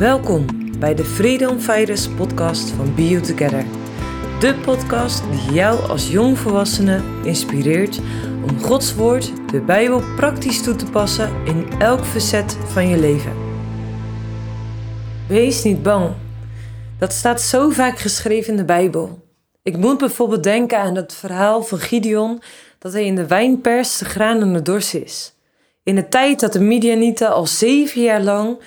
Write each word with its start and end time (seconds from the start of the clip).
Welkom 0.00 0.46
bij 0.78 0.94
de 0.94 1.04
Freedom 1.04 1.58
Fighters 1.58 2.08
podcast 2.08 2.70
van 2.70 2.94
You 2.96 3.22
Together. 3.22 3.64
De 4.40 4.54
podcast 4.64 5.22
die 5.30 5.54
jou 5.54 5.88
als 5.88 6.10
jongvolwassene 6.10 7.00
inspireert 7.24 7.98
om 8.48 8.58
Gods 8.58 8.94
woord, 8.94 9.50
de 9.50 9.60
Bijbel, 9.60 10.02
praktisch 10.16 10.62
toe 10.62 10.76
te 10.76 10.90
passen 10.90 11.44
in 11.44 11.68
elk 11.78 12.04
facet 12.04 12.52
van 12.52 12.88
je 12.88 12.98
leven. 12.98 13.32
Wees 15.28 15.62
niet 15.62 15.82
bang. 15.82 16.14
Dat 16.98 17.12
staat 17.12 17.40
zo 17.40 17.70
vaak 17.70 17.98
geschreven 17.98 18.50
in 18.50 18.56
de 18.56 18.64
Bijbel. 18.64 19.24
Ik 19.62 19.76
moet 19.76 19.98
bijvoorbeeld 19.98 20.42
denken 20.42 20.78
aan 20.78 20.94
het 20.96 21.14
verhaal 21.14 21.62
van 21.62 21.78
Gideon 21.78 22.42
dat 22.78 22.92
hij 22.92 23.04
in 23.04 23.14
de 23.14 23.26
wijnpers 23.26 23.98
de 23.98 24.04
graan 24.04 24.40
en 24.40 24.52
de 24.52 24.62
dorst 24.62 24.94
is. 24.94 25.34
In 25.82 25.94
de 25.94 26.08
tijd 26.08 26.40
dat 26.40 26.52
de 26.52 26.60
Midianieten 26.60 27.32
al 27.32 27.46
zeven 27.46 28.02
jaar 28.02 28.22
lang 28.22 28.58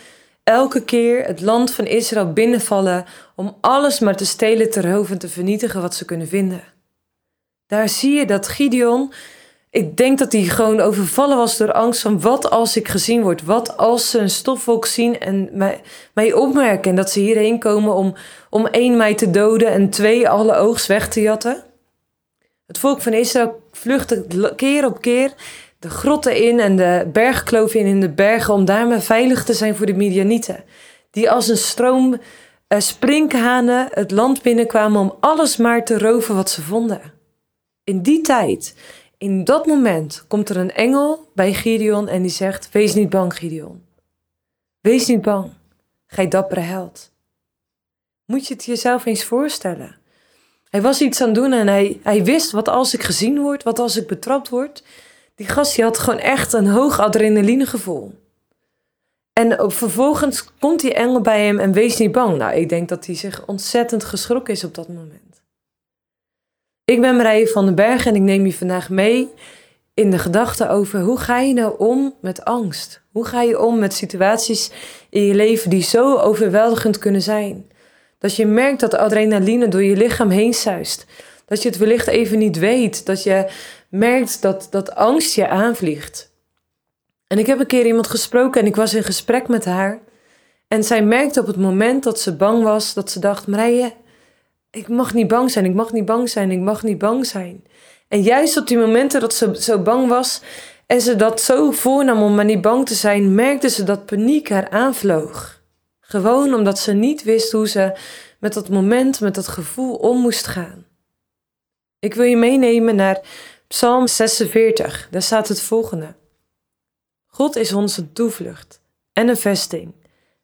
elke 0.50 0.84
keer 0.84 1.26
het 1.26 1.42
land 1.42 1.72
van 1.72 1.86
Israël 1.86 2.34
binnenvallen 2.34 3.06
om 3.36 3.57
alles 3.62 4.00
maar 4.00 4.16
te 4.16 4.26
stelen, 4.26 4.70
te 4.70 4.82
roven 4.82 5.14
en 5.14 5.20
te 5.20 5.30
vernietigen 5.30 5.82
wat 5.82 5.96
ze 5.96 6.06
kunnen 6.06 6.28
vinden. 6.28 6.64
Daar 7.68 7.90
zie 7.90 8.14
je 8.14 8.26
dat 8.26 8.48
Gideon, 8.48 9.14
ik 9.70 9.98
denk 9.98 10.18
dat 10.18 10.32
hij 10.32 10.42
gewoon 10.42 10.80
overvallen 10.80 11.38
was 11.38 11.57
door 11.57 11.71
angst 11.71 12.02
van 12.02 12.21
wat 12.21 12.50
als 12.50 12.78
ik 12.78 12.88
gezien 12.88 13.21
word, 13.21 13.43
wat 13.43 13.78
als 13.78 14.10
ze 14.10 14.20
een 14.20 14.30
stofwolk 14.30 14.86
zien 14.86 15.20
en 15.20 15.50
mij, 15.54 15.82
mij 16.14 16.34
opmerken 16.34 16.90
en 16.90 16.96
dat 16.96 17.12
ze 17.12 17.20
hierheen 17.20 17.60
komen 17.60 17.93
om, 17.93 18.16
om 18.50 18.66
één 18.66 18.98
mij 18.98 19.16
te 19.16 19.32
doden 19.32 19.68
en 19.68 19.90
twee 19.90 20.29
alle 20.29 20.56
oogst 20.56 20.88
weg 20.88 21.10
te 21.10 21.21
jatten. 21.21 21.64
Het 22.66 22.78
volk 22.78 23.02
van 23.02 23.14
Israël 23.14 23.62
vluchtte 23.71 24.26
keer 24.56 24.86
op 24.86 25.02
keer 25.02 25.34
de 25.79 25.89
grotten 25.89 26.36
in 26.36 26.60
en 26.60 26.75
de 26.75 27.10
bergkloven 27.14 27.79
in 27.79 27.86
in 27.86 28.00
de 28.00 28.10
bergen 28.10 28.54
om 28.54 28.65
daarmee 28.65 29.00
veilig 29.00 29.43
te 29.43 29.54
zijn 29.54 29.75
voor 29.75 29.86
de 29.86 29.93
Midianieten. 29.93 30.64
Die 31.11 31.32
als 31.32 31.47
een 31.47 31.57
stroom 31.57 32.14
uh, 32.14 32.80
sprinkhanen 32.80 33.88
het 33.92 34.11
land 34.11 34.42
binnenkwamen 34.42 35.02
om 35.02 35.16
alles 35.20 35.58
maar 35.58 35.86
te 35.86 35.98
roven 35.98 36.36
wat 36.36 36.50
ze 36.50 36.62
vonden. 36.62 37.02
In 37.84 38.02
die 38.02 38.22
tijd, 38.22 38.76
in 39.17 39.44
dat 39.44 39.66
moment, 39.66 40.26
komt 40.28 40.50
er 40.50 40.58
een 40.58 40.72
engel 40.72 41.31
bij 41.34 41.54
Gideon 41.54 42.08
en 42.08 42.22
die 42.22 42.32
zegt: 42.32 42.70
Wees 42.72 42.94
niet 42.94 43.09
bang, 43.09 43.34
Gideon. 43.34 43.84
Wees 44.82 45.08
niet 45.08 45.22
bang, 45.22 45.52
gij 46.08 46.28
dappere 46.28 46.59
held. 46.59 47.11
Moet 48.26 48.48
je 48.48 48.54
het 48.54 48.66
jezelf 48.66 49.06
eens 49.06 49.23
voorstellen? 49.23 49.98
Hij 50.70 50.82
was 50.82 51.02
iets 51.02 51.22
aan 51.22 51.28
het 51.28 51.36
doen 51.36 51.54
en 51.54 51.67
hij, 51.67 52.00
hij 52.04 52.23
wist 52.23 52.52
wat 52.52 52.67
als 52.67 52.94
ik 52.94 53.04
gezien 53.04 53.39
word, 53.39 53.64
wat 53.64 53.80
als 53.80 53.98
ik 53.98 54.08
betrapt 54.08 54.50
word. 54.50 54.84
Die 55.40 55.48
gast 55.48 55.82
had 55.82 55.98
gewoon 55.98 56.20
echt 56.20 56.54
een 56.54 56.68
hoog 56.68 57.00
adrenalinegevoel. 57.00 58.14
En 59.34 59.72
vervolgens 59.72 60.45
komt 60.59 60.82
die 60.82 60.94
engel 60.94 61.22
bij 61.22 61.45
hem 61.45 61.59
en 61.59 61.72
wees 61.72 61.98
niet 61.98 62.12
bang. 62.12 62.38
Nou, 62.38 62.56
ik 62.56 62.70
denk 62.70 62.90
dat 62.90 63.06
hij 63.06 63.16
zich 63.16 63.45
ontzettend 63.45 64.04
geschrokken 64.04 64.54
is 64.54 64.64
op 64.64 64.76
dat 64.76 64.88
moment. 64.88 65.42
Ik 66.86 67.02
ben 67.02 67.16
Marije 67.16 67.48
van 67.48 67.66
den 67.66 67.76
Berg 67.76 68.06
en 68.06 68.16
ik 68.16 68.22
neem 68.22 68.45
je 68.45 68.54
vandaag 68.54 68.90
mee 68.90 69.30
in 69.94 70.12
de 70.12 70.20
gedachte 70.20 70.70
over 70.70 71.02
hoe 71.02 71.17
ga 71.17 71.40
je 71.40 71.54
nou 71.54 71.76
om 71.78 72.16
met 72.22 72.45
angst? 72.45 73.02
Hoe 73.12 73.26
ga 73.26 73.42
je 73.42 73.60
om 73.60 73.80
met 73.80 73.94
situaties 73.94 74.72
in 75.10 75.26
je 75.26 75.36
leven 75.36 75.70
die 75.70 75.84
zo 75.84 76.17
overweldigend 76.17 76.98
kunnen 76.98 77.22
zijn? 77.22 77.72
Dat 78.17 78.36
je 78.36 78.45
merkt 78.45 78.80
dat 78.80 78.95
adrenaline 78.95 79.67
door 79.67 79.84
je 79.84 79.95
lichaam 79.95 80.30
heen 80.30 80.54
zuist. 80.54 81.06
Dat 81.45 81.62
je 81.62 81.70
het 81.70 81.78
wellicht 81.78 82.08
even 82.08 82.38
niet 82.38 82.58
weet. 82.58 83.06
Dat 83.06 83.23
je 83.23 83.50
merkt 83.90 84.42
dat, 84.42 84.68
dat 84.70 84.95
angst 84.95 85.36
je 85.36 85.48
aanvliegt. 85.48 86.32
En 87.28 87.38
ik 87.40 87.45
heb 87.45 87.59
een 87.59 87.66
keer 87.66 87.86
iemand 87.86 88.08
gesproken 88.08 88.62
en 88.62 88.68
ik 88.68 88.76
was 88.76 88.94
in 88.94 89.04
gesprek 89.04 89.48
met 89.48 89.66
haar. 89.66 90.00
En 90.68 90.84
zij 90.84 91.04
merkte 91.04 91.40
op 91.40 91.48
het 91.48 91.58
moment 91.58 92.04
dat 92.04 92.20
ze 92.20 92.36
bang 92.36 92.64
was, 92.64 92.94
dat 92.94 93.12
ze 93.12 93.20
dacht: 93.20 93.48
Marije, 93.48 93.94
ik 94.72 94.88
mag 94.88 95.14
niet 95.14 95.28
bang 95.28 95.52
zijn, 95.52 95.66
ik 95.66 95.73
mag 95.73 95.92
niet 95.92 96.06
bang 96.06 96.30
zijn, 96.30 96.52
ik 96.52 96.60
mag 96.60 96.84
niet 96.84 96.98
bang 96.98 97.26
zijn. 97.26 97.64
En 98.08 98.22
juist 98.22 98.58
op 98.58 98.67
die 98.67 98.78
momenten 98.78 99.20
dat 99.20 99.33
ze 99.33 99.61
zo 99.61 99.80
bang 99.82 100.08
was 100.08 100.42
en 100.86 101.02
ze 101.02 101.16
dat 101.16 101.42
zo 101.42 101.71
voornam 101.71 102.21
om 102.21 102.36
maar 102.36 102.45
niet 102.45 102.61
bang 102.61 102.86
te 102.86 102.94
zijn, 102.94 103.36
merkte 103.36 103.70
ze 103.70 103.83
dat 103.83 104.06
paniek 104.06 104.50
haar 104.50 104.70
aanvloog. 104.70 105.61
Gewoon 106.00 106.54
omdat 106.54 106.80
ze 106.80 106.94
niet 106.94 107.23
wist 107.23 107.52
hoe 107.52 107.67
ze 107.67 107.98
met 108.39 108.54
dat 108.54 108.70
moment, 108.70 109.21
met 109.21 109.36
dat 109.36 109.48
gevoel 109.48 109.95
om 109.95 110.20
moest 110.21 110.48
gaan. 110.48 110.86
Ik 112.00 112.14
wil 112.14 112.26
je 112.26 112.38
meenemen 112.38 112.95
naar 112.95 113.21
Psalm 113.70 114.08
46, 114.08 115.08
daar 115.12 115.22
staat 115.22 115.48
het 115.48 115.62
volgende. 115.62 116.16
God 117.26 117.56
is 117.56 117.74
ons 117.74 117.98
een 117.98 118.14
toevlucht 118.14 118.82
en 119.14 119.28
een 119.28 119.38
vesting, 119.38 119.96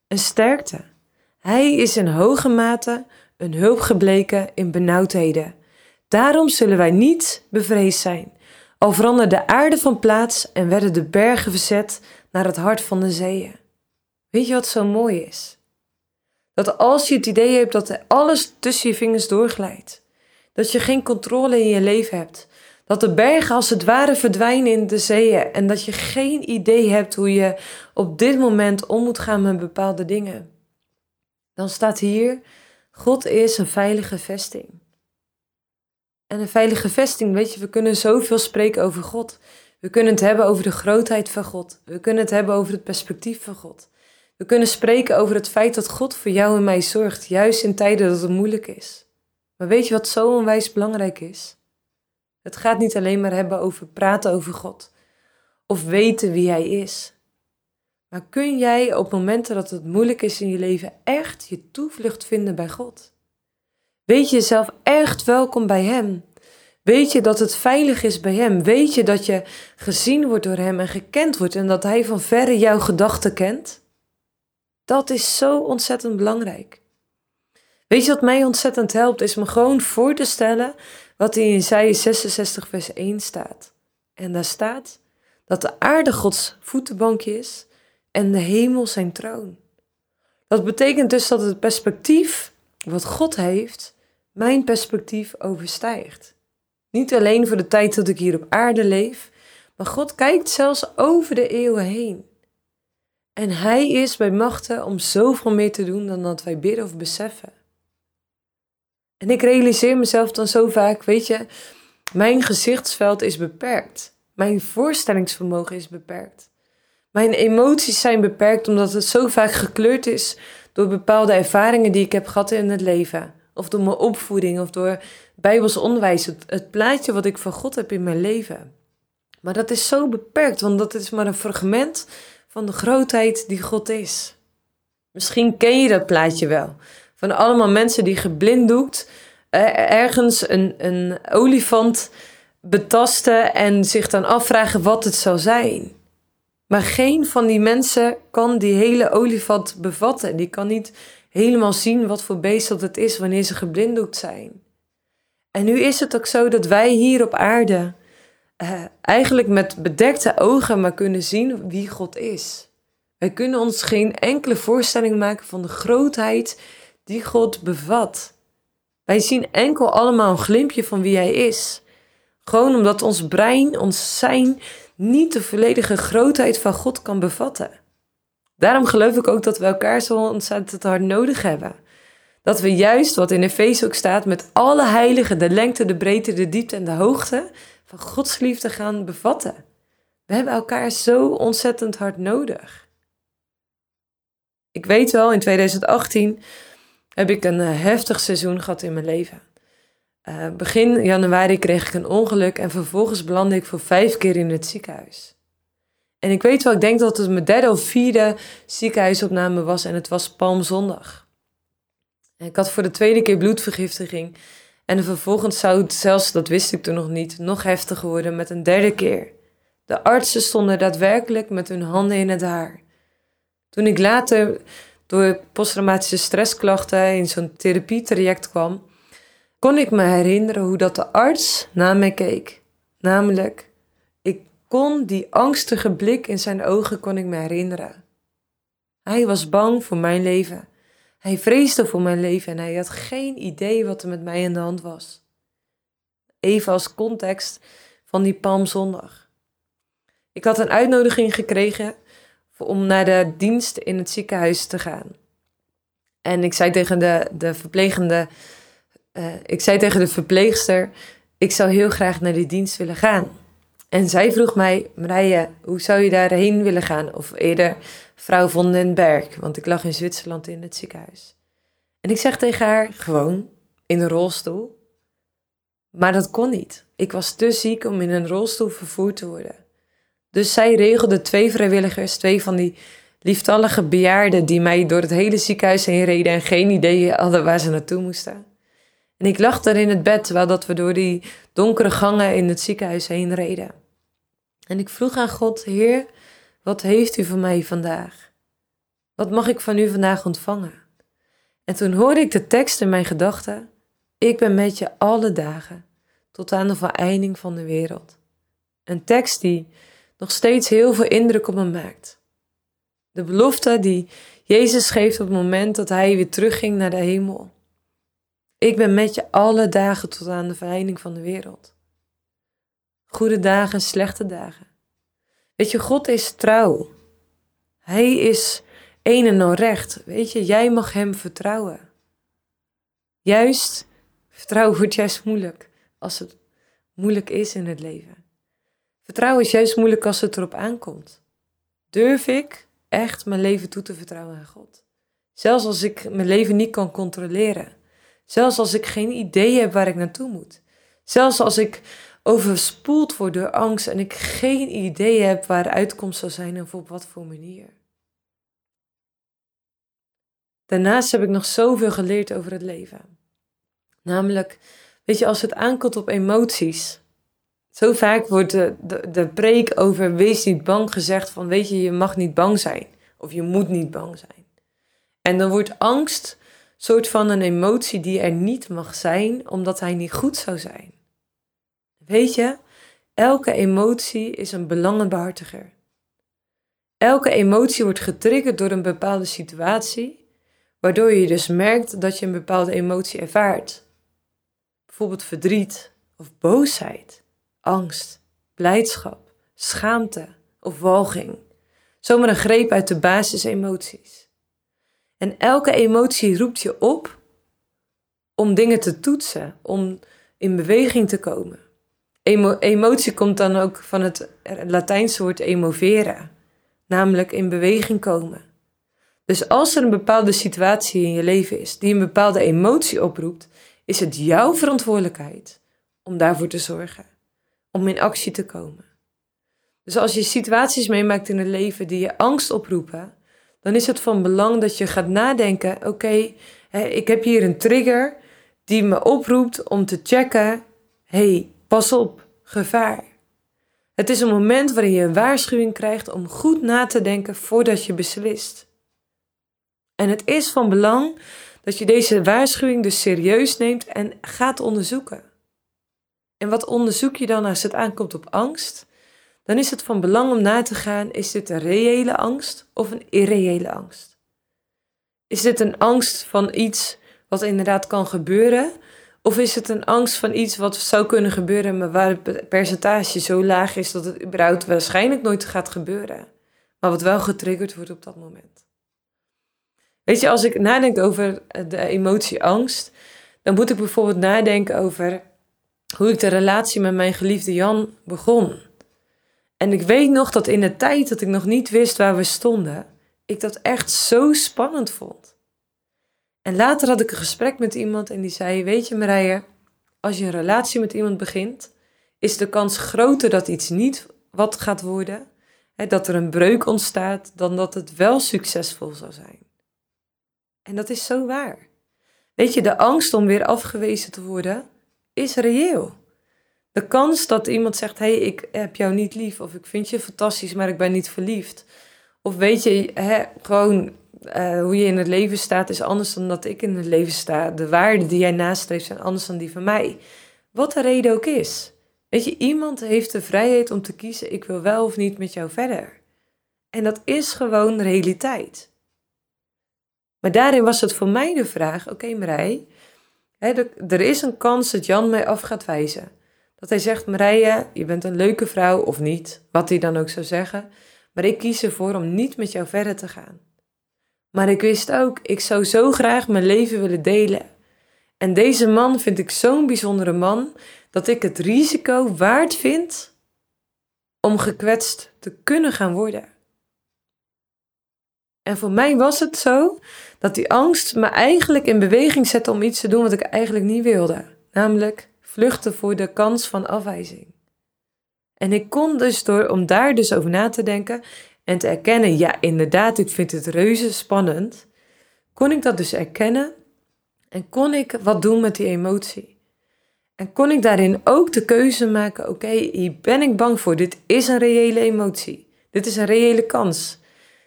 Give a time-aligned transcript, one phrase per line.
[0.08, 0.84] een sterkte.
[1.40, 3.06] Hij is in hoge mate
[3.38, 5.56] een hulp gebleken in benauwdheden.
[6.08, 8.34] Daarom zullen wij niet bevreesd zijn.
[8.78, 13.00] Al veranderde de aarde van plaats en werden de bergen verzet naar het hart van
[13.00, 13.56] de zeeën.
[14.30, 15.58] Weet je wat zo mooi is?
[16.54, 20.02] Dat als je het idee hebt dat alles tussen je vingers doorglijdt,
[20.54, 22.48] dat je geen controle in je leven hebt,
[22.86, 26.90] dat de bergen als het ware verdwijnen in de zeeën en dat je geen idee
[26.90, 27.56] hebt hoe je
[27.94, 30.52] op dit moment om moet gaan met bepaalde dingen.
[31.54, 32.42] Dan staat hier,
[32.92, 34.84] God is een veilige vesting.
[36.28, 39.40] En een veilige vesting, weet je, we kunnen zoveel spreken over God.
[39.80, 41.82] We kunnen het hebben over de grootheid van God.
[41.86, 43.90] We kunnen het hebben over het perspectief van God.
[44.38, 47.76] We kunnen spreken over het feit dat God voor jou en mij zorgt, juist in
[47.76, 49.06] tijden dat het moeilijk is.
[49.58, 51.58] Maar weet je wat zo onwijs belangrijk is?
[52.46, 54.92] Het gaat niet alleen maar hebben over praten over God
[55.68, 57.14] of weten wie Hij is.
[58.10, 62.26] Maar kun jij op momenten dat het moeilijk is in je leven echt je toevlucht
[62.26, 63.14] vinden bij God?
[64.04, 66.24] Weet je jezelf echt welkom bij Hem?
[66.82, 68.64] Weet je dat het veilig is bij Hem?
[68.64, 69.44] Weet je dat je
[69.76, 73.82] gezien wordt door Hem en gekend wordt en dat Hij van verre jouw gedachten kent?
[74.86, 76.82] Dat is zo ontzettend belangrijk.
[77.88, 79.22] Weet je wat mij ontzettend helpt?
[79.22, 80.76] Is me gewoon voor te stellen
[81.18, 83.74] wat in Jesaja 66 vers 1 staat.
[84.14, 85.00] En daar staat
[85.46, 87.66] dat de aarde Gods voetenbankje is
[88.12, 89.58] en de hemel zijn troon.
[90.48, 92.54] Dat betekent dus dat het perspectief
[92.86, 93.96] wat God heeft,
[94.32, 96.36] mijn perspectief overstijgt.
[96.92, 99.32] Niet alleen voor de tijd dat ik hier op aarde leef,
[99.76, 102.26] maar God kijkt zelfs over de eeuwen heen.
[103.34, 106.98] En Hij is bij machten om zoveel meer te doen dan dat wij bidden of
[106.98, 107.54] beseffen.
[109.26, 111.46] En ik realiseer mezelf dan zo vaak, weet je,
[112.14, 114.18] mijn gezichtsveld is beperkt.
[114.34, 116.50] Mijn voorstellingsvermogen is beperkt.
[117.12, 120.38] Mijn emoties zijn beperkt omdat het zo vaak gekleurd is
[120.74, 123.34] door bepaalde ervaringen die ik heb gehad in het leven.
[123.54, 125.00] Of door mijn opvoeding of door
[125.36, 126.26] Bijbels onderwijs.
[126.26, 128.74] Het, het plaatje wat ik van God heb in mijn leven.
[129.42, 132.08] Maar dat is zo beperkt, want dat is maar een fragment
[132.48, 134.36] van de grootheid die God is.
[135.12, 136.76] Misschien ken je dat plaatje wel.
[137.26, 139.10] Van allemaal mensen die geblinddoekt
[139.50, 142.12] eh, ergens een, een olifant
[142.62, 145.92] betasten en zich dan afvragen wat het zou zijn.
[146.68, 150.36] Maar geen van die mensen kan die hele olifant bevatten.
[150.36, 150.92] Die kan niet
[151.30, 154.52] helemaal zien wat voor beest dat het is wanneer ze geblinddoekt zijn.
[155.52, 157.94] En nu is het ook zo dat wij hier op aarde
[158.64, 162.70] uh, eigenlijk met bedekte ogen maar kunnen zien wie God is.
[163.18, 166.60] Wij kunnen ons geen enkele voorstelling maken van de grootheid
[167.06, 168.34] die God bevat.
[169.04, 171.82] Wij zien enkel allemaal een glimpje van wie Hij is.
[172.40, 174.62] Gewoon omdat ons brein, ons zijn,
[174.96, 177.72] niet de volledige grootheid van God kan bevatten.
[178.58, 181.76] Daarom geloof ik ook dat we elkaar zo ontzettend hard nodig hebben.
[182.44, 186.34] Dat we juist, wat in Efeze ook staat, met alle heiligen de lengte, de breedte,
[186.34, 187.52] de diepte en de hoogte
[187.86, 189.66] van Gods liefde gaan bevatten.
[190.26, 192.88] We hebben elkaar zo ontzettend hard nodig.
[194.72, 196.40] Ik weet wel, in 2018
[197.16, 199.42] heb ik een eh, heftig seizoen gehad in mijn leven.
[200.30, 204.50] Uh, begin januari kreeg ik een ongeluk en vervolgens belandde ik voor vijf keer in
[204.50, 205.36] het ziekenhuis.
[206.20, 208.36] En ik weet wel, ik denk dat het mijn derde of vierde
[208.66, 211.28] ziekenhuisopname was en het was Palmzondag.
[212.38, 214.36] Ik had voor de tweede keer bloedvergiftiging
[214.86, 218.50] en vervolgens zou het zelfs, dat wist ik toen nog niet, nog heftiger worden met
[218.50, 219.32] een derde keer.
[219.86, 222.82] De artsen stonden daadwerkelijk met hun handen in het haar.
[223.70, 224.62] Toen ik later
[225.06, 228.84] door posttraumatische stressklachten in zo'n therapietraject kwam,
[229.60, 232.62] kon ik me herinneren hoe dat de arts naar mij keek.
[233.00, 233.70] Namelijk,
[234.22, 238.04] ik kon die angstige blik in zijn ogen kon ik me herinneren.
[239.02, 240.68] Hij was bang voor mijn leven.
[241.20, 244.54] Hij vreesde voor mijn leven en hij had geen idee wat er met mij aan
[244.54, 245.24] de hand was.
[246.40, 247.60] Even als context
[248.06, 249.30] van die Palmzondag.
[250.32, 251.96] Ik had een uitnodiging gekregen
[252.58, 255.16] om naar de dienst in het ziekenhuis te gaan.
[256.22, 258.28] En ik zei tegen de, de verplegende,
[259.14, 260.90] uh, ik zei tegen de verpleegster,
[261.38, 263.30] ik zou heel graag naar die dienst willen gaan.
[263.90, 267.14] En zij vroeg mij, Marije, hoe zou je daarheen willen gaan?
[267.14, 267.78] Of eerder,
[268.16, 271.36] vrouw von den Berg, want ik lag in Zwitserland in het ziekenhuis.
[272.02, 273.50] En ik zeg tegen haar, gewoon,
[273.86, 274.84] in een rolstoel.
[275.90, 276.86] Maar dat kon niet.
[276.96, 279.65] Ik was te ziek om in een rolstoel vervoerd te worden.
[280.36, 282.76] Dus zij regelde twee vrijwilligers, twee van die
[283.20, 287.60] lieftallige bejaarden die mij door het hele ziekenhuis heen reden en geen idee hadden waar
[287.60, 288.46] ze naartoe moesten.
[289.18, 291.24] En ik lag daar in het bed terwijl dat we door die
[291.54, 293.72] donkere gangen in het ziekenhuis heen reden.
[294.68, 296.06] En ik vroeg aan God, Heer,
[296.64, 298.32] wat heeft u voor mij vandaag?
[299.14, 300.74] Wat mag ik van u vandaag ontvangen?
[301.64, 303.70] En toen hoorde ik de tekst in mijn gedachten,
[304.18, 305.86] ik ben met je alle dagen,
[306.32, 308.18] tot aan de vereinding van de wereld.
[308.84, 309.68] Een tekst die
[310.18, 312.22] nog steeds heel veel indruk op me maakt.
[313.12, 314.08] De belofte die
[314.44, 317.52] Jezus geeft op het moment dat hij weer terugging naar de hemel.
[318.58, 321.76] Ik ben met je alle dagen tot aan de vereinding van de wereld.
[323.06, 324.68] Goede dagen, slechte dagen.
[325.56, 326.94] Weet je, God is trouw.
[327.80, 328.64] Hij is
[329.04, 330.02] een en recht.
[330.06, 331.90] Weet je, jij mag hem vertrouwen.
[333.22, 333.88] Juist,
[334.30, 336.38] vertrouwen wordt juist moeilijk als het
[336.94, 338.25] moeilijk is in het leven.
[339.06, 341.22] Vertrouwen is juist moeilijk als het erop aankomt.
[341.90, 344.84] Durf ik echt mijn leven toe te vertrouwen aan God?
[345.34, 347.78] Zelfs als ik mijn leven niet kan controleren.
[348.26, 350.62] Zelfs als ik geen idee heb waar ik naartoe moet.
[351.04, 351.82] Zelfs als ik
[352.24, 356.68] overspoeld word door angst en ik geen idee heb waar de uitkomst zal zijn en
[356.72, 357.74] op wat voor manier.
[360.66, 363.18] Daarnaast heb ik nog zoveel geleerd over het leven.
[364.02, 364.60] Namelijk,
[365.04, 367.00] weet je, als het aankomt op emoties,
[367.76, 368.76] zo vaak wordt de,
[369.12, 372.88] de, preek over wees niet bang gezegd van weet je, je mag niet bang zijn.
[373.18, 374.46] Of je moet niet bang zijn.
[375.22, 376.38] En dan wordt angst
[376.78, 380.94] soort van een emotie die er niet mag zijn, omdat hij niet goed zou zijn.
[381.98, 382.58] Weet je,
[383.14, 385.72] elke emotie is een belangenbehartiger.
[386.98, 390.28] Elke emotie wordt getriggerd door een bepaalde situatie,
[390.80, 393.84] waardoor je dus merkt dat je een bepaalde emotie ervaart.
[394.86, 397.24] Bijvoorbeeld verdriet of boosheid
[397.66, 398.22] angst,
[398.54, 400.28] blijdschap, schaamte
[400.60, 401.38] of walging.
[402.00, 404.30] Zomaar een greep uit de basisemoties.
[405.18, 407.20] En elke emotie roept je op
[408.36, 410.00] om dingen te toetsen, om
[410.38, 411.60] in beweging te komen.
[412.60, 414.30] emotie komt dan ook van het
[414.68, 416.28] Latijnse woord emovere,
[416.88, 418.44] namelijk in beweging komen.
[419.26, 423.48] Dus als er een bepaalde situatie in je leven is die een bepaalde emotie oproept,
[423.86, 425.62] is het jouw verantwoordelijkheid
[426.04, 427.14] om daarvoor te zorgen
[427.76, 428.86] om in actie te komen.
[429.84, 433.14] Dus als je situaties meemaakt in het leven die je angst oproepen,
[433.62, 436.34] dan is het van belang dat je gaat nadenken: oké,
[436.72, 438.18] ik heb hier een trigger
[438.64, 440.64] die me oproept om te checken:
[441.04, 443.04] hey, pas op, gevaar.
[443.94, 447.86] Het is een moment waarin je een waarschuwing krijgt om goed na te denken voordat
[447.86, 448.68] je beslist.
[449.96, 451.20] En het is van belang
[451.64, 455.35] dat je deze waarschuwing dus serieus neemt en gaat onderzoeken.
[456.46, 458.86] En wat onderzoek je dan als het aankomt op angst?
[459.44, 462.92] Dan is het van belang om na te gaan: is dit een reële angst of
[462.92, 464.18] een irreële angst?
[465.28, 466.98] Is dit een angst van iets
[467.30, 468.72] wat inderdaad kan gebeuren?
[469.22, 473.20] Of is het een angst van iets wat zou kunnen gebeuren, maar waar het percentage
[473.20, 476.28] zo laag is dat het überhaupt waarschijnlijk nooit gaat gebeuren,
[476.80, 478.66] maar wat wel getriggerd wordt op dat moment?
[480.04, 482.92] Weet je, als ik nadenk over de emotie angst,
[483.42, 485.34] dan moet ik bijvoorbeeld nadenken over
[485.98, 488.60] hoe ik de relatie met mijn geliefde Jan begon.
[489.58, 492.24] En ik weet nog dat in de tijd dat ik nog niet wist waar we
[492.24, 492.86] stonden,
[493.26, 495.36] ik dat echt zo spannend vond.
[496.42, 499.44] En later had ik een gesprek met iemand en die zei: Weet je, Marije,
[500.00, 501.74] als je een relatie met iemand begint,
[502.20, 505.28] is de kans groter dat iets niet wat gaat worden,
[505.76, 509.40] hè, dat er een breuk ontstaat, dan dat het wel succesvol zal zijn.
[510.62, 511.58] En dat is zo waar.
[512.34, 514.70] Weet je, de angst om weer afgewezen te worden
[515.16, 515.94] is reëel.
[516.72, 520.00] De kans dat iemand zegt: hey, ik heb jou niet lief, of ik vind je
[520.00, 521.66] fantastisch, maar ik ben niet verliefd.
[522.22, 526.28] Of weet je, hè, gewoon uh, hoe je in het leven staat is anders dan
[526.28, 527.52] dat ik in het leven sta.
[527.52, 529.98] De waarden die jij nastreeft zijn anders dan die van mij.
[530.52, 531.72] Wat de reden ook is.
[532.10, 535.34] Weet je, iemand heeft de vrijheid om te kiezen: ik wil wel of niet met
[535.34, 536.02] jou verder.
[536.70, 538.72] En dat is gewoon realiteit.
[540.20, 542.66] Maar daarin was het voor mij de vraag: oké, okay, Marij,
[543.88, 546.12] er is een kans dat Jan mij af gaat wijzen.
[546.56, 550.10] Dat hij zegt: Marije, je bent een leuke vrouw of niet, wat hij dan ook
[550.10, 550.70] zou zeggen.
[551.14, 553.40] Maar ik kies ervoor om niet met jou verder te gaan.
[554.32, 557.50] Maar ik wist ook, ik zou zo graag mijn leven willen delen.
[558.18, 560.58] En deze man vind ik zo'n bijzondere man
[560.90, 563.18] dat ik het risico waard vind
[564.20, 566.35] om gekwetst te kunnen gaan worden.
[568.46, 569.80] En voor mij was het zo
[570.20, 573.66] dat die angst me eigenlijk in beweging zette om iets te doen wat ik eigenlijk
[573.66, 574.26] niet wilde.
[574.52, 577.34] Namelijk vluchten voor de kans van afwijzing.
[578.34, 581.02] En ik kon dus door om daar dus over na te denken
[581.44, 584.68] en te erkennen, ja inderdaad, ik vind het reuze spannend,
[585.34, 586.54] kon ik dat dus erkennen
[587.30, 589.38] en kon ik wat doen met die emotie.
[590.16, 593.98] En kon ik daarin ook de keuze maken, oké, hier ben ik bang voor, dit
[594.06, 595.48] is een reële emotie.
[595.72, 597.00] Dit is een reële kans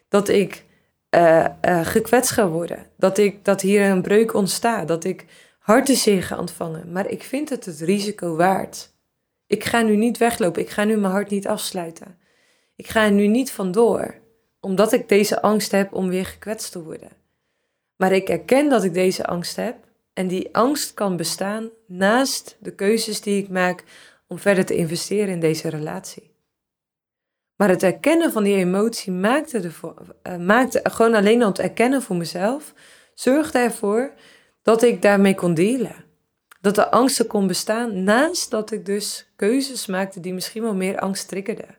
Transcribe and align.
dat 0.09 0.28
ik 0.28 0.67
uh, 1.11 1.47
uh, 1.62 1.87
gekwetst 1.87 2.31
ga 2.31 2.49
worden. 2.49 2.87
Dat, 2.97 3.19
ik, 3.19 3.45
dat 3.45 3.61
hier 3.61 3.91
een 3.91 4.03
breuk 4.03 4.35
ontstaat. 4.35 4.88
Dat 4.88 5.05
ik 5.05 5.25
hartenzeer 5.59 6.23
ga 6.23 6.38
ontvangen. 6.38 6.93
Maar 6.93 7.11
ik 7.11 7.23
vind 7.23 7.49
het 7.49 7.65
het 7.65 7.81
risico 7.81 8.37
waard. 8.37 8.93
Ik 9.47 9.65
ga 9.65 9.83
nu 9.83 9.97
niet 9.97 10.19
weglopen. 10.19 10.62
Ik 10.62 10.71
ga 10.71 10.85
nu 10.85 10.97
mijn 10.97 11.12
hart 11.12 11.31
niet 11.31 11.47
afsluiten. 11.47 12.19
Ik 12.77 12.88
ga 12.88 13.05
er 13.05 13.12
nu 13.12 13.27
niet 13.27 13.50
vandoor. 13.50 14.15
Omdat 14.61 14.93
ik 14.93 15.09
deze 15.09 15.43
angst 15.43 15.71
heb 15.71 15.93
om 15.95 16.09
weer 16.09 16.27
gekwetst 16.27 16.73
te 16.73 16.83
worden. 16.83 17.11
Maar 17.97 18.12
ik 18.12 18.29
erken 18.29 18.69
dat 18.69 18.85
ik 18.85 18.95
deze 18.95 19.27
angst 19.27 19.57
heb. 19.57 19.77
En 20.12 20.29
die 20.29 20.55
angst 20.55 20.95
kan 20.95 21.17
bestaan 21.17 21.71
naast 21.87 22.57
de 22.61 22.75
keuzes 22.75 23.21
die 23.21 23.43
ik 23.43 23.49
maak 23.49 23.85
om 24.27 24.38
verder 24.38 24.65
te 24.67 24.77
investeren 24.77 25.29
in 25.29 25.41
deze 25.41 25.69
relatie. 25.69 26.27
Maar 27.59 27.69
het 27.69 27.83
erkennen 27.83 28.33
van 28.33 28.43
die 28.43 28.57
emotie 28.57 29.12
maakte, 29.12 29.61
ervoor, 29.61 29.95
uh, 30.23 30.37
maakte 30.37 30.81
gewoon 30.83 31.15
alleen 31.15 31.43
al 31.43 31.49
het 31.49 31.59
erkennen 31.59 32.03
voor 32.03 32.17
mezelf, 32.17 32.75
zorgde 33.15 33.59
ervoor 33.59 34.12
dat 34.62 34.83
ik 34.83 35.03
daarmee 35.03 35.35
kon 35.35 35.55
delen. 35.55 36.05
Dat 36.61 36.75
de 36.75 36.91
angsten 36.91 37.27
kon 37.27 37.47
bestaan 37.47 38.05
naast 38.05 38.50
dat 38.50 38.71
ik 38.71 38.87
dus 38.87 39.33
keuzes 39.37 39.87
maakte 39.87 40.21
die 40.21 40.35
misschien 40.35 40.62
wel 40.62 40.75
meer 40.75 40.99
angst 40.99 41.29
triggerden. 41.29 41.77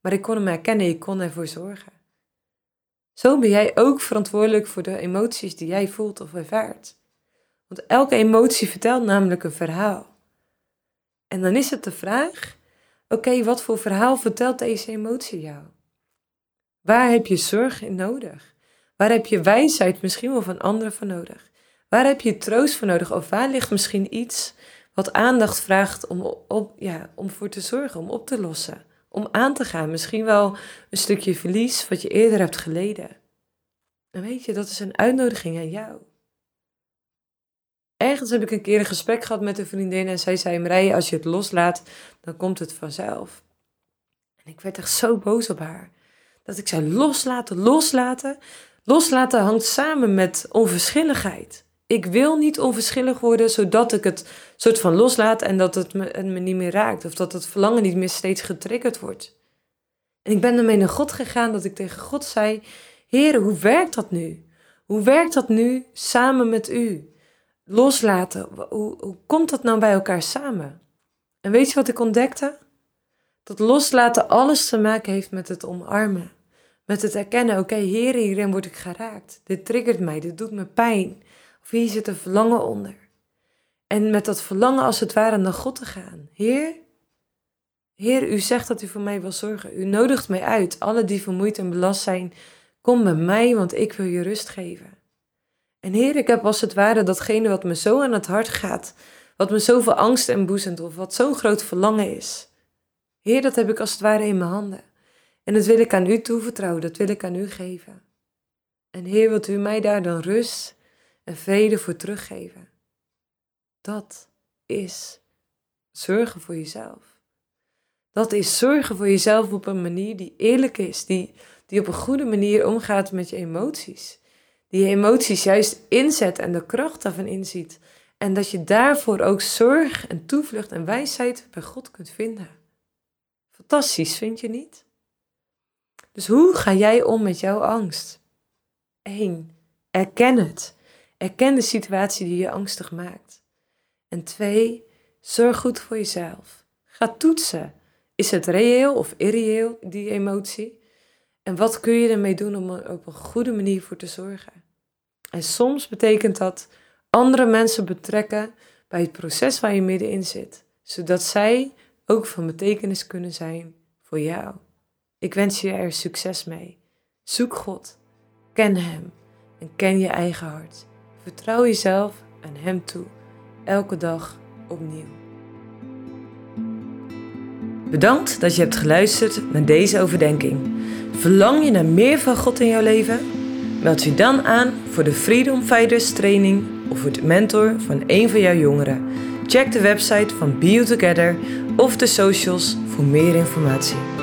Maar 0.00 0.12
ik 0.12 0.22
kon 0.22 0.36
hem 0.36 0.46
herkennen, 0.46 0.86
ik 0.86 0.98
kon 0.98 1.20
ervoor 1.20 1.46
zorgen. 1.46 1.92
Zo 3.12 3.38
ben 3.38 3.50
jij 3.50 3.76
ook 3.76 4.00
verantwoordelijk 4.00 4.66
voor 4.66 4.82
de 4.82 4.98
emoties 4.98 5.56
die 5.56 5.68
jij 5.68 5.88
voelt 5.88 6.20
of 6.20 6.34
ervaart. 6.34 6.96
Want 7.66 7.86
elke 7.86 8.14
emotie 8.14 8.68
vertelt 8.68 9.04
namelijk 9.04 9.44
een 9.44 9.52
verhaal. 9.52 10.06
En 11.28 11.40
dan 11.42 11.56
is 11.56 11.70
het 11.70 11.84
de 11.84 11.92
vraag: 11.92 12.56
Oké, 13.08 13.44
wat 13.44 13.62
voor 13.62 13.78
verhaal 13.78 14.16
vertelt 14.16 14.58
deze 14.58 14.90
emotie 14.90 15.40
jou? 15.40 15.62
Waar 16.80 17.10
heb 17.10 17.26
je 17.26 17.36
zorg 17.36 17.82
in 17.82 17.94
nodig? 17.94 18.54
Waar 18.96 19.10
heb 19.10 19.26
je 19.26 19.40
wijsheid 19.40 20.02
misschien 20.02 20.30
wel 20.30 20.42
van 20.42 20.58
anderen 20.58 20.92
voor 20.92 21.06
nodig? 21.06 21.50
Waar 21.88 22.04
heb 22.04 22.20
je 22.20 22.36
troost 22.36 22.74
voor 22.74 22.86
nodig? 22.86 23.12
Of 23.12 23.28
waar 23.28 23.50
ligt 23.50 23.70
misschien 23.70 24.14
iets 24.14 24.54
wat 24.94 25.12
aandacht 25.12 25.60
vraagt 25.60 26.06
om, 26.06 26.20
op, 26.48 26.72
ja, 26.78 27.12
om 27.14 27.30
voor 27.30 27.48
te 27.48 27.60
zorgen, 27.60 28.00
om 28.00 28.10
op 28.10 28.26
te 28.26 28.40
lossen, 28.40 28.84
om 29.08 29.28
aan 29.30 29.54
te 29.54 29.64
gaan? 29.64 29.90
Misschien 29.90 30.24
wel 30.24 30.56
een 30.90 30.98
stukje 30.98 31.34
verlies 31.34 31.88
wat 31.88 32.02
je 32.02 32.08
eerder 32.08 32.38
hebt 32.38 32.56
geleden. 32.56 33.16
En 34.10 34.22
weet 34.22 34.44
je, 34.44 34.52
dat 34.52 34.68
is 34.68 34.80
een 34.80 34.98
uitnodiging 34.98 35.56
aan 35.56 35.70
jou. 35.70 36.00
Ergens 37.96 38.30
heb 38.30 38.42
ik 38.42 38.50
een 38.50 38.62
keer 38.62 38.78
een 38.78 38.84
gesprek 38.84 39.24
gehad 39.24 39.42
met 39.42 39.58
een 39.58 39.66
vriendin 39.66 40.08
en 40.08 40.18
zij 40.18 40.36
zei: 40.36 40.58
Marije, 40.58 40.94
als 40.94 41.10
je 41.10 41.16
het 41.16 41.24
loslaat, 41.24 41.82
dan 42.20 42.36
komt 42.36 42.58
het 42.58 42.72
vanzelf. 42.72 43.42
En 44.44 44.52
ik 44.52 44.60
werd 44.60 44.78
echt 44.78 44.90
zo 44.90 45.16
boos 45.16 45.50
op 45.50 45.58
haar. 45.58 45.90
Dat 46.42 46.58
ik 46.58 46.68
zei: 46.68 46.92
loslaten, 46.92 47.58
loslaten. 47.58 48.38
Loslaten 48.84 49.40
hangt 49.40 49.64
samen 49.64 50.14
met 50.14 50.46
onverschilligheid. 50.50 51.64
Ik 51.86 52.06
wil 52.06 52.36
niet 52.36 52.60
onverschillig 52.60 53.20
worden, 53.20 53.50
zodat 53.50 53.92
ik 53.92 54.04
het 54.04 54.28
soort 54.56 54.80
van 54.80 54.94
loslaat 54.94 55.42
en 55.42 55.58
dat 55.58 55.74
het 55.74 55.94
me, 55.94 56.22
niet 56.22 56.56
meer 56.56 56.70
raakt. 56.70 57.04
Of 57.04 57.14
dat 57.14 57.32
het 57.32 57.46
verlangen 57.46 57.82
niet 57.82 57.96
meer 57.96 58.08
steeds 58.08 58.40
getriggerd 58.40 59.00
wordt. 59.00 59.36
En 60.22 60.32
ik 60.32 60.40
ben 60.40 60.56
ermee 60.58 60.76
naar 60.76 60.88
God 60.88 61.12
gegaan 61.12 61.52
dat 61.52 61.64
ik 61.64 61.74
tegen 61.74 62.00
God 62.00 62.24
zei: 62.24 62.62
Heer, 63.06 63.36
hoe 63.36 63.58
werkt 63.58 63.94
dat 63.94 64.10
nu? 64.10 64.44
Hoe 64.84 65.02
werkt 65.02 65.34
dat 65.34 65.48
nu 65.48 65.86
samen 65.92 66.48
met 66.48 66.70
u? 66.70 67.15
Loslaten. 67.66 68.48
Hoe, 68.68 68.96
hoe 68.98 69.16
komt 69.26 69.50
dat 69.50 69.62
nou 69.62 69.78
bij 69.78 69.92
elkaar 69.92 70.22
samen? 70.22 70.80
En 71.40 71.50
weet 71.50 71.68
je 71.68 71.74
wat 71.74 71.88
ik 71.88 71.98
ontdekte? 71.98 72.58
Dat 73.42 73.58
loslaten 73.58 74.28
alles 74.28 74.68
te 74.68 74.78
maken 74.78 75.12
heeft 75.12 75.30
met 75.30 75.48
het 75.48 75.64
omarmen. 75.64 76.30
Met 76.84 77.02
het 77.02 77.14
erkennen, 77.14 77.58
oké, 77.58 77.74
Heer, 77.74 78.14
hierin 78.14 78.50
word 78.50 78.66
ik 78.66 78.76
geraakt. 78.76 79.40
Dit 79.44 79.64
triggert 79.64 79.98
mij, 79.98 80.20
dit 80.20 80.38
doet 80.38 80.50
me 80.50 80.66
pijn. 80.66 81.22
Of 81.62 81.70
hier 81.70 81.88
zit 81.88 82.08
een 82.08 82.16
verlangen 82.16 82.64
onder. 82.64 82.94
En 83.86 84.10
met 84.10 84.24
dat 84.24 84.42
verlangen 84.42 84.84
als 84.84 85.00
het 85.00 85.12
ware 85.12 85.36
naar 85.36 85.52
God 85.52 85.76
te 85.76 85.84
gaan. 85.84 86.28
Heer, 86.32 86.74
Heer, 87.94 88.28
u 88.28 88.38
zegt 88.38 88.68
dat 88.68 88.82
u 88.82 88.86
voor 88.86 89.00
mij 89.00 89.20
wil 89.20 89.32
zorgen. 89.32 89.80
U 89.80 89.84
nodigt 89.84 90.28
mij 90.28 90.42
uit. 90.42 90.80
Alle 90.80 91.04
die 91.04 91.22
vermoeid 91.22 91.58
en 91.58 91.70
belast 91.70 92.02
zijn, 92.02 92.32
kom 92.80 93.04
bij 93.04 93.14
mij, 93.14 93.56
want 93.56 93.74
ik 93.74 93.92
wil 93.92 94.06
je 94.06 94.22
rust 94.22 94.48
geven. 94.48 94.98
En 95.86 95.92
Heer, 95.92 96.16
ik 96.16 96.26
heb 96.26 96.44
als 96.44 96.60
het 96.60 96.74
ware 96.74 97.02
datgene 97.02 97.48
wat 97.48 97.64
me 97.64 97.74
zo 97.74 98.02
aan 98.02 98.12
het 98.12 98.26
hart 98.26 98.48
gaat, 98.48 98.94
wat 99.36 99.50
me 99.50 99.58
zoveel 99.58 99.94
angst 99.94 100.28
en 100.28 100.46
boezemt 100.46 100.80
of 100.80 100.96
wat 100.96 101.14
zo'n 101.14 101.34
groot 101.34 101.64
verlangen 101.64 102.16
is. 102.16 102.48
Heer, 103.20 103.42
dat 103.42 103.56
heb 103.56 103.70
ik 103.70 103.80
als 103.80 103.90
het 103.90 104.00
ware 104.00 104.26
in 104.26 104.38
mijn 104.38 104.50
handen. 104.50 104.80
En 105.44 105.54
dat 105.54 105.64
wil 105.64 105.78
ik 105.78 105.94
aan 105.94 106.10
u 106.10 106.20
toevertrouwen, 106.20 106.80
dat 106.80 106.96
wil 106.96 107.08
ik 107.08 107.24
aan 107.24 107.34
u 107.34 107.48
geven. 107.48 108.02
En 108.90 109.04
Heer, 109.04 109.28
wilt 109.28 109.48
u 109.48 109.56
mij 109.56 109.80
daar 109.80 110.02
dan 110.02 110.20
rust 110.20 110.76
en 111.24 111.36
vrede 111.36 111.78
voor 111.78 111.96
teruggeven? 111.96 112.68
Dat 113.80 114.28
is 114.66 115.20
zorgen 115.90 116.40
voor 116.40 116.56
jezelf. 116.56 117.20
Dat 118.12 118.32
is 118.32 118.58
zorgen 118.58 118.96
voor 118.96 119.08
jezelf 119.08 119.52
op 119.52 119.66
een 119.66 119.82
manier 119.82 120.16
die 120.16 120.34
eerlijk 120.36 120.78
is, 120.78 121.04
die, 121.04 121.34
die 121.66 121.80
op 121.80 121.86
een 121.86 121.92
goede 121.92 122.24
manier 122.24 122.66
omgaat 122.66 123.12
met 123.12 123.30
je 123.30 123.36
emoties. 123.36 124.24
Die 124.68 124.86
emoties 124.86 125.42
juist 125.42 125.80
inzet 125.88 126.38
en 126.38 126.52
de 126.52 126.66
kracht 126.66 127.02
daarvan 127.02 127.26
inziet. 127.26 127.78
En 128.18 128.34
dat 128.34 128.50
je 128.50 128.64
daarvoor 128.64 129.20
ook 129.20 129.40
zorg 129.40 130.06
en 130.06 130.26
toevlucht 130.26 130.72
en 130.72 130.84
wijsheid 130.84 131.48
bij 131.50 131.62
God 131.62 131.90
kunt 131.90 132.10
vinden. 132.10 132.48
Fantastisch, 133.50 134.18
vind 134.18 134.40
je 134.40 134.48
niet? 134.48 134.84
Dus 136.12 136.26
hoe 136.26 136.54
ga 136.54 136.72
jij 136.72 137.02
om 137.02 137.22
met 137.22 137.40
jouw 137.40 137.58
angst? 137.58 138.20
1. 139.02 139.50
Erken 139.90 140.36
het. 140.36 140.74
Erken 141.16 141.54
de 141.54 141.60
situatie 141.60 142.26
die 142.26 142.36
je 142.36 142.50
angstig 142.50 142.92
maakt. 142.92 143.42
En 144.08 144.24
2. 144.24 144.84
Zorg 145.20 145.58
goed 145.58 145.80
voor 145.80 145.96
jezelf. 145.96 146.64
Ga 146.84 147.08
toetsen. 147.08 147.74
Is 148.14 148.30
het 148.30 148.46
reëel 148.46 148.94
of 148.94 149.14
irreëel, 149.16 149.78
die 149.80 150.10
emotie? 150.10 150.80
En 151.46 151.56
wat 151.56 151.80
kun 151.80 151.94
je 151.94 152.08
ermee 152.08 152.34
doen 152.34 152.56
om 152.56 152.70
er 152.70 152.90
op 152.90 153.06
een 153.06 153.12
goede 153.12 153.52
manier 153.52 153.82
voor 153.82 153.96
te 153.96 154.06
zorgen? 154.06 154.52
En 155.30 155.42
soms 155.42 155.88
betekent 155.88 156.36
dat 156.36 156.68
andere 157.10 157.44
mensen 157.44 157.84
betrekken 157.84 158.54
bij 158.88 159.00
het 159.00 159.12
proces 159.12 159.60
waar 159.60 159.74
je 159.74 159.82
middenin 159.82 160.24
zit, 160.24 160.64
zodat 160.82 161.22
zij 161.22 161.72
ook 162.06 162.26
van 162.26 162.46
betekenis 162.46 163.06
kunnen 163.06 163.32
zijn 163.32 163.74
voor 164.02 164.20
jou. 164.20 164.54
Ik 165.18 165.34
wens 165.34 165.60
je 165.60 165.70
er 165.70 165.92
succes 165.92 166.44
mee. 166.44 166.78
Zoek 167.22 167.54
God, 167.54 167.98
ken 168.52 168.76
Hem 168.76 169.12
en 169.58 169.70
ken 169.76 169.98
je 169.98 170.08
eigen 170.08 170.46
hart. 170.46 170.86
Vertrouw 171.22 171.64
jezelf 171.64 172.22
aan 172.40 172.56
Hem 172.56 172.84
toe, 172.84 173.06
elke 173.64 173.96
dag 173.96 174.38
opnieuw. 174.68 175.25
Bedankt 177.90 178.40
dat 178.40 178.54
je 178.56 178.62
hebt 178.62 178.76
geluisterd 178.76 179.52
naar 179.52 179.64
deze 179.64 180.00
overdenking. 180.00 180.56
Verlang 181.18 181.64
je 181.64 181.70
naar 181.70 181.84
meer 181.84 182.18
van 182.18 182.36
God 182.36 182.60
in 182.60 182.68
jouw 182.68 182.82
leven? 182.82 183.18
Meld 183.82 184.04
je 184.04 184.14
dan 184.14 184.44
aan 184.44 184.72
voor 184.90 185.04
de 185.04 185.12
Freedom 185.12 185.62
Fighters 185.62 186.12
training 186.12 186.64
of 186.88 187.04
het 187.04 187.22
mentor 187.22 187.74
van 187.86 188.02
een 188.06 188.30
van 188.30 188.40
jouw 188.40 188.54
jongeren. 188.54 189.04
Check 189.46 189.72
de 189.72 189.80
website 189.80 190.34
van 190.34 190.56
You 190.60 190.84
Together 190.84 191.36
of 191.76 191.96
de 191.96 192.06
socials 192.06 192.76
voor 192.86 193.04
meer 193.04 193.34
informatie. 193.34 194.15